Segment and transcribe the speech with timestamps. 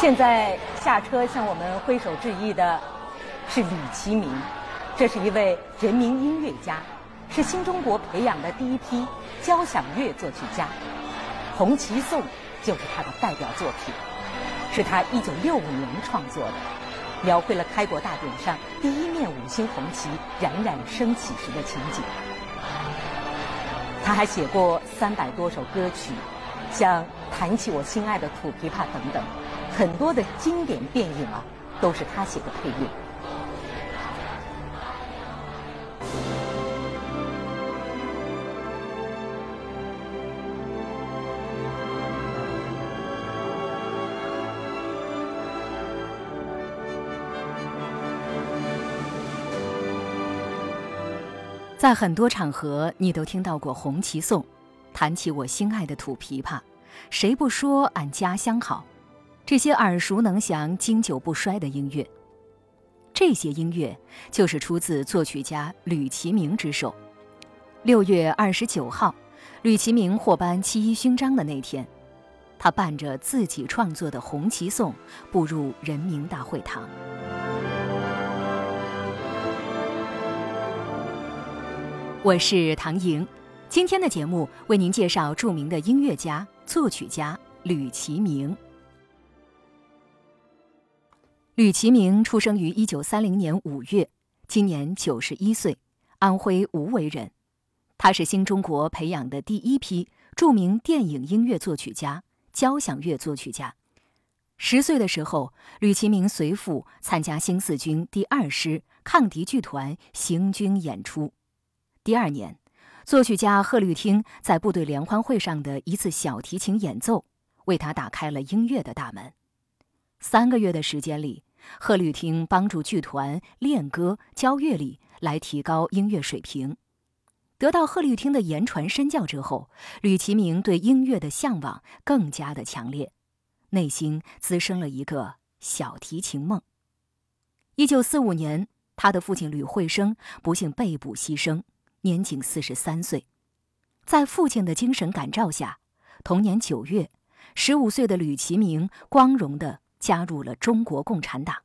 [0.00, 2.78] 现在下车向我们挥手致意的
[3.48, 4.30] 是吕其明，
[4.96, 6.78] 这是一位人民音乐家，
[7.30, 9.06] 是新中国培养的第一批
[9.42, 10.64] 交响乐作曲家，
[11.56, 12.20] 《红旗颂》
[12.62, 13.94] 就是他的代表作品，
[14.72, 16.52] 是他一九六五年创作的，
[17.22, 22.02] 描绘了开国大典上第一面五星红旗冉冉升起时的情景。
[24.04, 26.12] 他还写过三百多首歌曲，
[26.70, 27.02] 像
[27.38, 29.22] 《弹起我心爱的土琵琶》等等。
[29.76, 31.42] 很多的经典电影啊，
[31.80, 32.88] 都是他写的配乐。
[51.76, 54.40] 在很多场合，你都听到过《红旗颂》，
[54.94, 56.60] 弹起我心爱的土琵琶，
[57.10, 58.84] 谁不说俺家乡好？
[59.46, 62.08] 这些耳熟能详、经久不衰的音乐，
[63.12, 63.94] 这些音乐
[64.30, 66.94] 就是出自作曲家吕其明之手。
[67.82, 69.14] 六月二十九号，
[69.60, 71.86] 吕其明获颁七一勋章的那天，
[72.58, 74.92] 他伴着自己创作的《红旗颂》
[75.30, 76.88] 步入人民大会堂。
[82.22, 83.28] 我是唐莹，
[83.68, 88.56] 今天的节目为您介绍著名的音乐家、作曲家吕其明。
[91.54, 94.10] 吕其明出生于一九三零年五月，
[94.48, 95.78] 今年九十一岁，
[96.18, 97.30] 安徽无为人。
[97.96, 103.76] 他是新中国培养的第一批著名电影音乐作曲家、交响乐作曲家。
[104.56, 111.32] 十岁的时候，吕其明随父参加新四军第二师抗敌剧团行军演出。
[112.02, 112.58] 第二年，
[113.04, 117.24] 作曲家贺绿汀在部队联欢会上的一次小提琴演奏，
[117.66, 119.32] 为他打开了音乐的大门。
[120.20, 121.43] 三个月的时间里，
[121.80, 126.76] 贺绿汀帮助剧团练歌、教乐理，来提高音乐水平。
[127.56, 129.70] 得到贺绿汀的言传身教之后，
[130.02, 133.12] 吕其明对音乐的向往更加的强烈，
[133.70, 136.60] 内心滋生了一个小提琴梦。
[137.76, 141.62] 一九四五年，他的父亲吕惠生不幸被捕牺牲，
[142.02, 143.26] 年仅四十三岁。
[144.04, 145.78] 在父亲的精神感召下，
[146.22, 147.10] 同年九月，
[147.54, 149.80] 十五岁的吕其明光荣的。
[150.04, 151.56] 加入了中国共产党。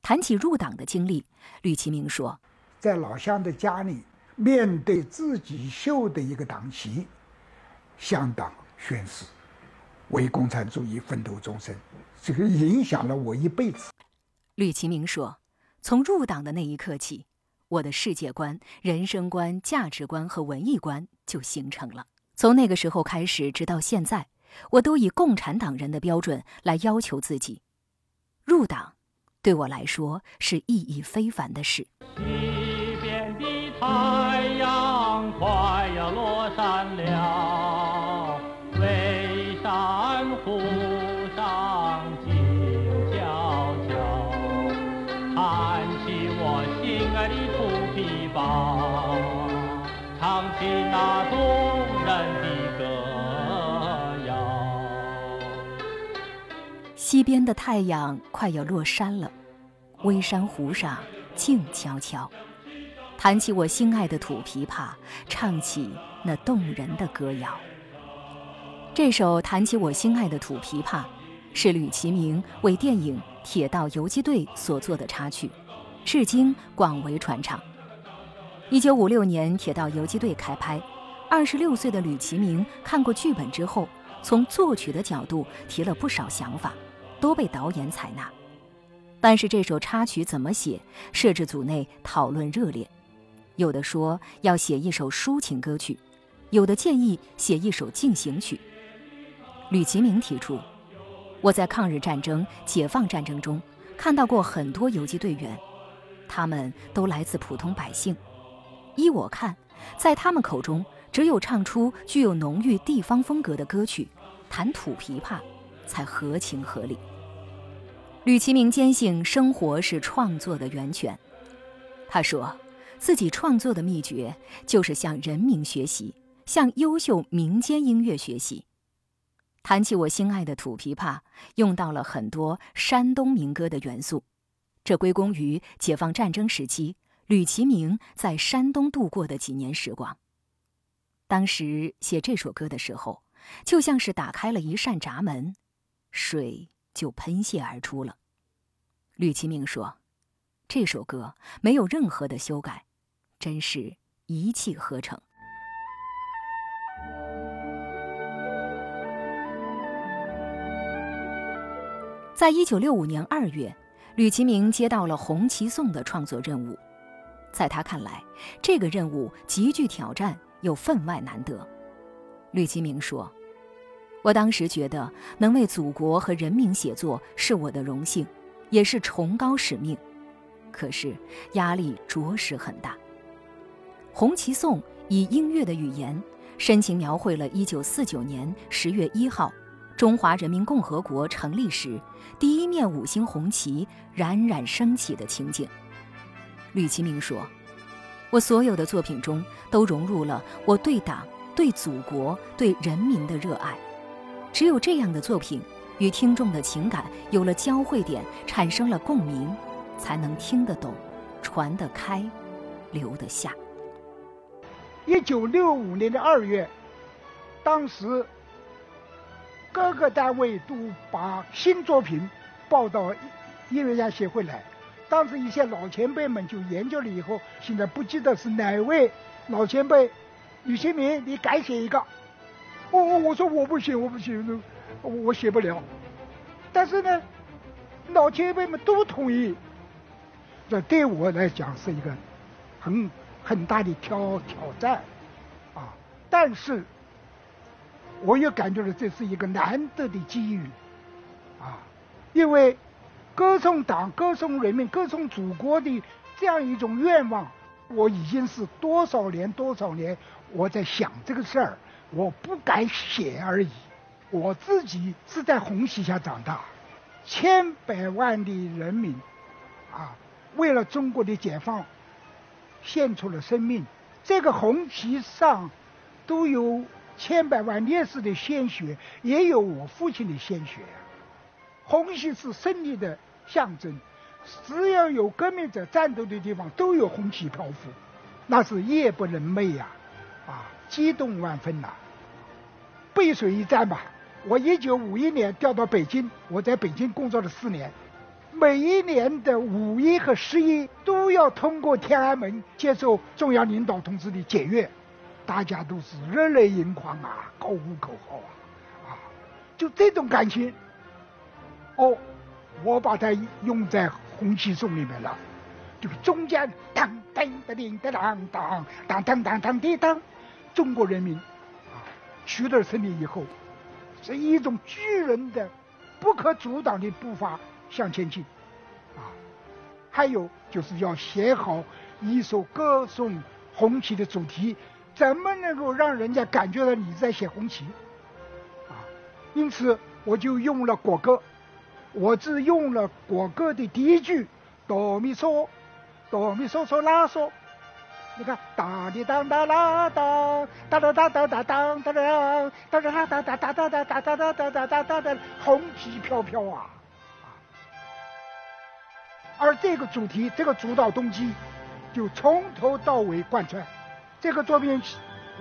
[0.00, 1.26] 谈起入党的经历，
[1.62, 2.38] 吕其明说
[2.78, 4.04] ：“在老乡的家里，
[4.36, 7.08] 面对自己绣的一个党旗，
[7.98, 9.24] 向党宣誓，
[10.10, 11.76] 为共产主义奋斗终身，
[12.22, 13.90] 这个影响了我一辈子。”
[14.54, 15.38] 吕其明说
[15.82, 17.26] ：“从入党的那一刻起，
[17.66, 22.06] 我的世界观、人生观、价值观和文艺观就形成了。
[22.36, 24.28] 从那个时候开始，直到现在。”
[24.70, 27.62] 我都以共产党人的标准来要求自己，
[28.44, 28.94] 入党
[29.42, 31.86] 对我来说是意义非凡的事。
[32.16, 38.40] 西边的太阳快要落山了，
[38.80, 40.58] 微山湖
[57.14, 59.30] 西边的太阳快要落山了，
[60.02, 60.98] 微山湖上
[61.36, 62.28] 静悄悄，
[63.16, 64.88] 弹起我心爱的土琵琶，
[65.28, 65.92] 唱起
[66.24, 67.56] 那动人的歌谣。
[68.92, 71.02] 这首《弹起我心爱的土琵琶》
[71.52, 75.48] 是吕其明为电影《铁道游击队》所作的插曲，
[76.04, 77.60] 至今广为传唱。
[78.70, 80.82] 一九五六年，《铁道游击队》开拍，
[81.30, 83.88] 二十六岁的吕其明看过剧本之后，
[84.20, 86.74] 从作曲的角度提了不少想法。
[87.20, 88.28] 都被导演采纳，
[89.20, 90.80] 但是这首插曲怎么写，
[91.12, 92.88] 摄制组内讨论热烈。
[93.56, 95.98] 有的说要写一首抒情歌曲，
[96.50, 98.60] 有的建议写一首进行曲。
[99.70, 100.58] 吕其明提出
[101.40, 103.60] ：“我在抗日战争、解放战争中
[103.96, 105.56] 看到过很多游击队员，
[106.28, 108.14] 他们都来自普通百姓。
[108.96, 109.56] 依我看，
[109.96, 114.08] 在他们口中，只有唱出具有浓郁地方风格的歌曲，
[114.50, 115.38] 弹土琵琶，
[115.86, 116.98] 才合情合理。”
[118.24, 121.18] 吕其明坚信生活是创作的源泉。
[122.08, 122.56] 他说，
[122.98, 124.34] 自己创作的秘诀
[124.66, 126.14] 就是向人民学习，
[126.46, 128.64] 向优秀民间音乐学习。
[129.62, 131.20] 谈起我心爱的土琵琶，
[131.56, 134.24] 用到了很多山东民歌的元素，
[134.84, 136.96] 这归功于解放战争时期
[137.26, 140.16] 吕其明在山东度过的几年时光。
[141.26, 143.22] 当时写这首歌的时候，
[143.64, 145.54] 就像是打开了一扇闸门，
[146.14, 146.70] 水。
[146.94, 148.14] 就喷泻而出了。
[149.16, 149.96] 吕其明说
[150.68, 152.84] ：“这首歌没有任何的修改，
[153.40, 153.96] 真是
[154.26, 155.20] 一气呵成。”
[162.32, 163.76] 在一九六五年二月，
[164.14, 166.78] 吕其明接到了《红旗颂》的创作任务。
[167.52, 168.22] 在他看来，
[168.62, 171.68] 这个任务极具挑战，又分外难得。
[172.52, 173.28] 吕其明说
[174.24, 178.26] ：“我当时觉得能为祖国和人民写作是我的荣幸，
[178.70, 179.94] 也是崇高使命。
[180.72, 181.14] 可是
[181.52, 182.92] 压力着实很大。”
[184.14, 184.78] 《红旗颂》
[185.08, 186.18] 以音乐的语言，
[186.56, 189.52] 深情描绘了1949年10月1号。
[189.94, 192.00] 中华人民共和国成立时，
[192.38, 195.68] 第一面五星红旗冉冉升起的情景。
[196.72, 197.46] 吕其明说
[198.30, 201.24] ：“我所有的作品中都融入了我对党、
[201.54, 203.76] 对祖国、对人民的热爱。
[204.54, 205.60] 只有这样的作品，
[205.98, 209.52] 与听众的情感有了交汇点，产生了共鸣，
[209.98, 210.94] 才能听得懂、
[211.42, 212.24] 传得开、
[212.92, 213.52] 留得下。”
[215.06, 216.66] 一九六五年的二月，
[217.64, 218.24] 当时。
[219.72, 220.76] 各个单位都
[221.10, 222.30] 把新作品
[222.68, 223.12] 报到
[223.70, 224.62] 音乐家协会来，
[225.08, 229.10] 当时一些老前辈们就研究了以后，现在不记得是哪位
[229.48, 230.08] 老前辈，
[230.62, 232.00] 吕新明，你改写一个。
[232.94, 234.62] 我我我说我不行，我不行，
[235.02, 235.82] 我写不了。
[236.72, 237.22] 但是呢，
[238.12, 239.54] 老前辈们都同意，
[240.68, 242.14] 这对我来讲是一个
[242.80, 243.10] 很
[243.42, 245.02] 很大的挑挑战
[245.74, 245.92] 啊，
[246.30, 246.84] 但是。
[248.22, 250.60] 我也感觉到这是一个难得的机遇，
[251.60, 251.76] 啊，
[252.32, 252.74] 因为
[253.34, 256.02] 歌颂党、歌颂人民、歌颂祖国的
[256.38, 257.46] 这样一种愿望，
[257.88, 260.16] 我已经是多少年多少年
[260.54, 261.76] 我在想这个事儿，
[262.10, 263.68] 我不敢写而已。
[264.30, 266.60] 我自己是在红旗下长大，
[267.26, 269.14] 千百万的人民，
[269.92, 270.16] 啊，
[270.56, 271.84] 为了中国的解放，
[272.82, 273.84] 献出了生命。
[274.22, 275.70] 这个红旗上
[276.26, 276.82] 都有。
[277.16, 280.80] 千百万烈士的鲜血，也有我父亲的鲜血！
[281.84, 283.16] 红旗是胜利的
[283.46, 284.00] 象征，
[284.66, 287.88] 只要有革命者战斗的地方，都有红旗漂浮，
[288.48, 289.86] 那是夜不能寐呀！
[290.46, 291.88] 啊，激动万分呐！
[293.12, 294.02] 背水一战吧！
[294.46, 297.90] 我一九五一年调到北京，我在北京工作了四年，
[298.52, 304.90] 每一年的五一和十一都要通过天安门接受中央领导同志的检阅，
[305.46, 309.16] 大家都是热泪盈眶啊，高呼口号啊，啊！
[309.78, 310.74] 就这种感情，
[311.96, 312.14] 哦，
[312.82, 313.32] 我把它
[313.62, 315.34] 用在红旗颂里面了，
[316.00, 320.20] 就中间当当的铃的当当当当当当的当。
[320.74, 322.02] 中国人民啊
[322.44, 323.44] 取得胜利以后，
[324.22, 325.68] 是一种巨人的、
[326.20, 328.44] 不可阻挡的步伐向前进，
[329.16, 329.30] 啊，
[330.10, 331.82] 还有就是要写好
[332.20, 333.40] 一首歌颂
[333.74, 334.76] 红旗的主题。
[335.14, 337.84] 怎么能够让人家感觉到你在写红旗？
[338.88, 338.98] 啊，
[339.54, 341.40] 因此我就用了国歌，
[342.12, 344.48] 我只用了国歌的第一句
[344.88, 345.68] 哆咪嗦，
[346.30, 347.48] 哆咪嗦嗦拉嗦。
[348.36, 356.90] 你看哒滴当哒啦当，哒哒哒哒哒当哒当，哒哒哒哒哒哒哒哒哒哒哒哒哒哒哒，红旗飘飘啊！
[359.56, 361.54] 而这个主题，这个主导动机，
[362.12, 363.80] 就从头到尾贯穿。
[364.40, 365.00] 这个作品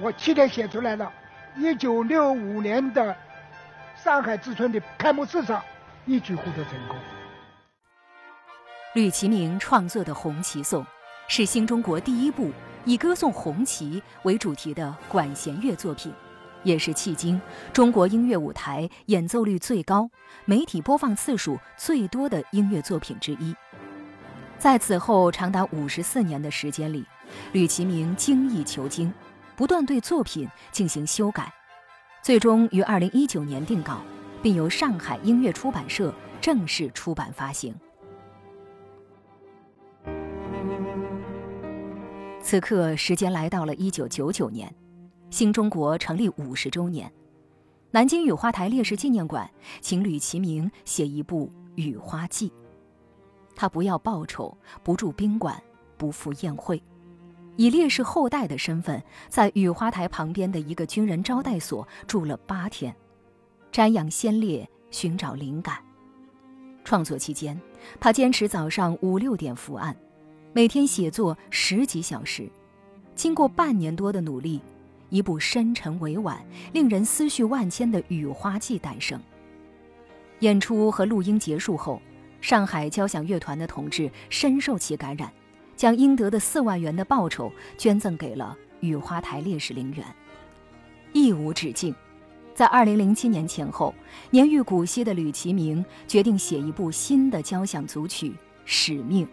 [0.00, 1.12] 我七天写出来了，
[1.56, 3.14] 一九六五年的
[3.94, 5.62] 上海之春的开幕式上
[6.06, 6.96] 一举获得成功。
[8.94, 10.82] 吕其明创作的《红旗颂》
[11.28, 12.50] 是新中国第一部
[12.84, 16.12] 以歌颂红旗为主题的管弦乐作品，
[16.62, 17.40] 也是迄今
[17.72, 20.10] 中国音乐舞台演奏率最高、
[20.44, 23.54] 媒体播放次数最多的音乐作品之一。
[24.58, 27.04] 在此后长达五十四年的时间里。
[27.52, 29.10] 吕其明精益求精，
[29.56, 31.50] 不断对作品进行修改，
[32.20, 34.02] 最终于二零一九年定稿，
[34.42, 36.12] 并由上海音乐出版社
[36.42, 37.74] 正式出版发行。
[42.42, 44.72] 此刻，时间来到了一九九九年，
[45.30, 47.10] 新中国成立五十周年，
[47.92, 49.48] 南京雨花台烈士纪念馆
[49.80, 51.46] 请吕其明写一部
[51.76, 52.50] 《雨花记》，
[53.54, 55.62] 他不要报酬，不住宾馆，
[55.96, 56.82] 不赴宴会。
[57.56, 62.94] 以烈士后代的身份，在雨花台旁边的一个军人招待所住了八天，
[63.70, 65.76] 瞻仰先烈，寻找灵感。
[66.82, 67.58] 创作期间，
[68.00, 69.96] 他坚持早上五六点伏案，
[70.54, 72.46] 每天写作十几小时。
[73.14, 74.60] 经过半年多的努力，
[75.08, 79.20] 一部深沉委婉、令人思绪万千的《雨花记》诞生。
[80.40, 82.02] 演出和录音结束后，
[82.40, 85.32] 上海交响乐团的同志深受其感染，
[85.76, 90.04] 将应得的四万元的报酬捐赠给了雨花台烈士陵园，
[91.12, 91.94] 义无止境。
[92.54, 93.94] 在二零零七年前后，
[94.30, 98.30] 年逾古稀的吕其明决定写一部新的交响组曲
[98.66, 99.26] 《使命》，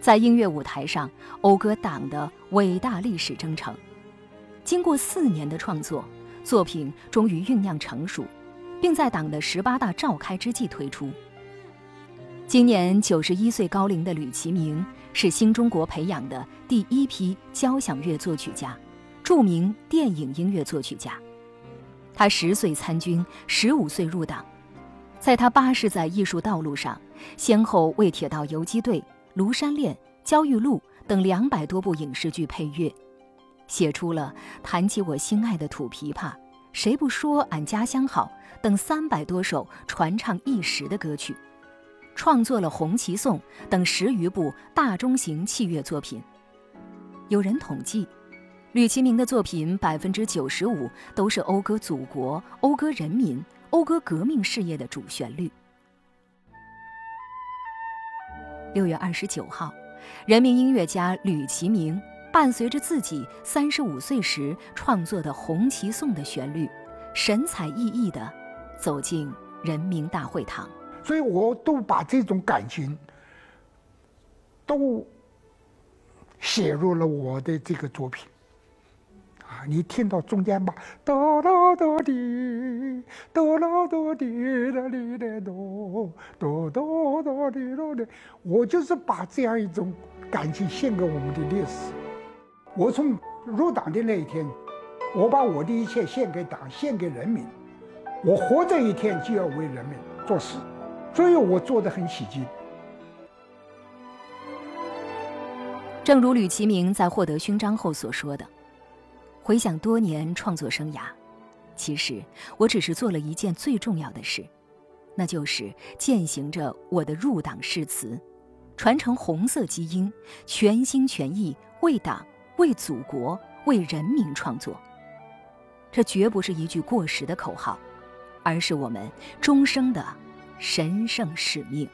[0.00, 1.10] 在音乐舞台上
[1.42, 3.74] 讴歌党的伟大历史征程。
[4.64, 6.04] 经过四年的创作，
[6.42, 8.24] 作品终于酝酿成熟，
[8.80, 11.10] 并在党的十八大召开之际推出。
[12.46, 18.76] 今年九十一岁高龄的吕其明是新中国培养的第一批交响乐作曲家，
[19.22, 21.12] 著名电影音乐作曲家。
[22.14, 24.44] 他十岁参军，十五岁入党，
[25.18, 27.00] 在他八十载艺术道路上，
[27.36, 28.98] 先后为《铁道游击队》
[29.36, 29.94] 《庐山恋》
[30.24, 32.92] 《焦裕禄》等两百多部影视剧配乐。
[33.66, 36.14] 写出了《弹起我心爱的土琵琶》
[36.72, 41.36] 《谁不说俺家乡好》等三百多首传唱一时的歌曲，
[42.16, 46.20] 创作了《红旗颂》等十余部大中型器乐作品。
[47.28, 48.08] 有人统计，
[48.72, 55.48] 吕其明的作品百分之九十五都是讴歌祖国、讴歌人民、讴歌革命事业的主旋律。
[58.72, 59.74] 六月二十九号，
[60.26, 62.00] 人民音乐家吕其明。
[62.32, 66.70] 伴随着自己三十五岁时创作的《红旗颂》的旋律，
[67.12, 68.32] 神采奕奕地
[68.78, 69.28] 走进
[69.64, 70.70] 人民大会堂。
[71.02, 72.96] 所以，我都把这种感情
[74.64, 75.04] 都
[76.38, 78.28] 写入了我的这个作品。
[79.50, 80.72] 啊，你听到中间吧，
[81.04, 83.02] 哆啦哆滴，
[83.32, 84.24] 哆啦哆滴
[84.70, 88.06] 啦哩哆，哆哆哆滴哆的，
[88.44, 89.92] 我就是把这样一种
[90.30, 91.92] 感情献给我们的烈士。
[92.76, 94.46] 我从入党的那一天，
[95.16, 97.44] 我把我的一切献给党，献给人民。
[98.22, 100.58] 我活着一天就要为人民做事，
[101.12, 102.46] 所以我做得很起劲。
[106.04, 108.44] 正如吕其明在获得勋章后所说的
[109.42, 111.02] ：“回想多年创作生涯，
[111.76, 112.22] 其实
[112.56, 114.44] 我只是做了一件最重要的事，
[115.14, 118.20] 那就是践行着我的入党誓词，
[118.76, 120.12] 传承红色基因，
[120.46, 122.24] 全心全意为党。”
[122.56, 124.78] 为祖国、为人民创作，
[125.90, 127.78] 这绝不是一句过时的口号，
[128.42, 130.06] 而是我们终生的
[130.58, 131.88] 神圣使命。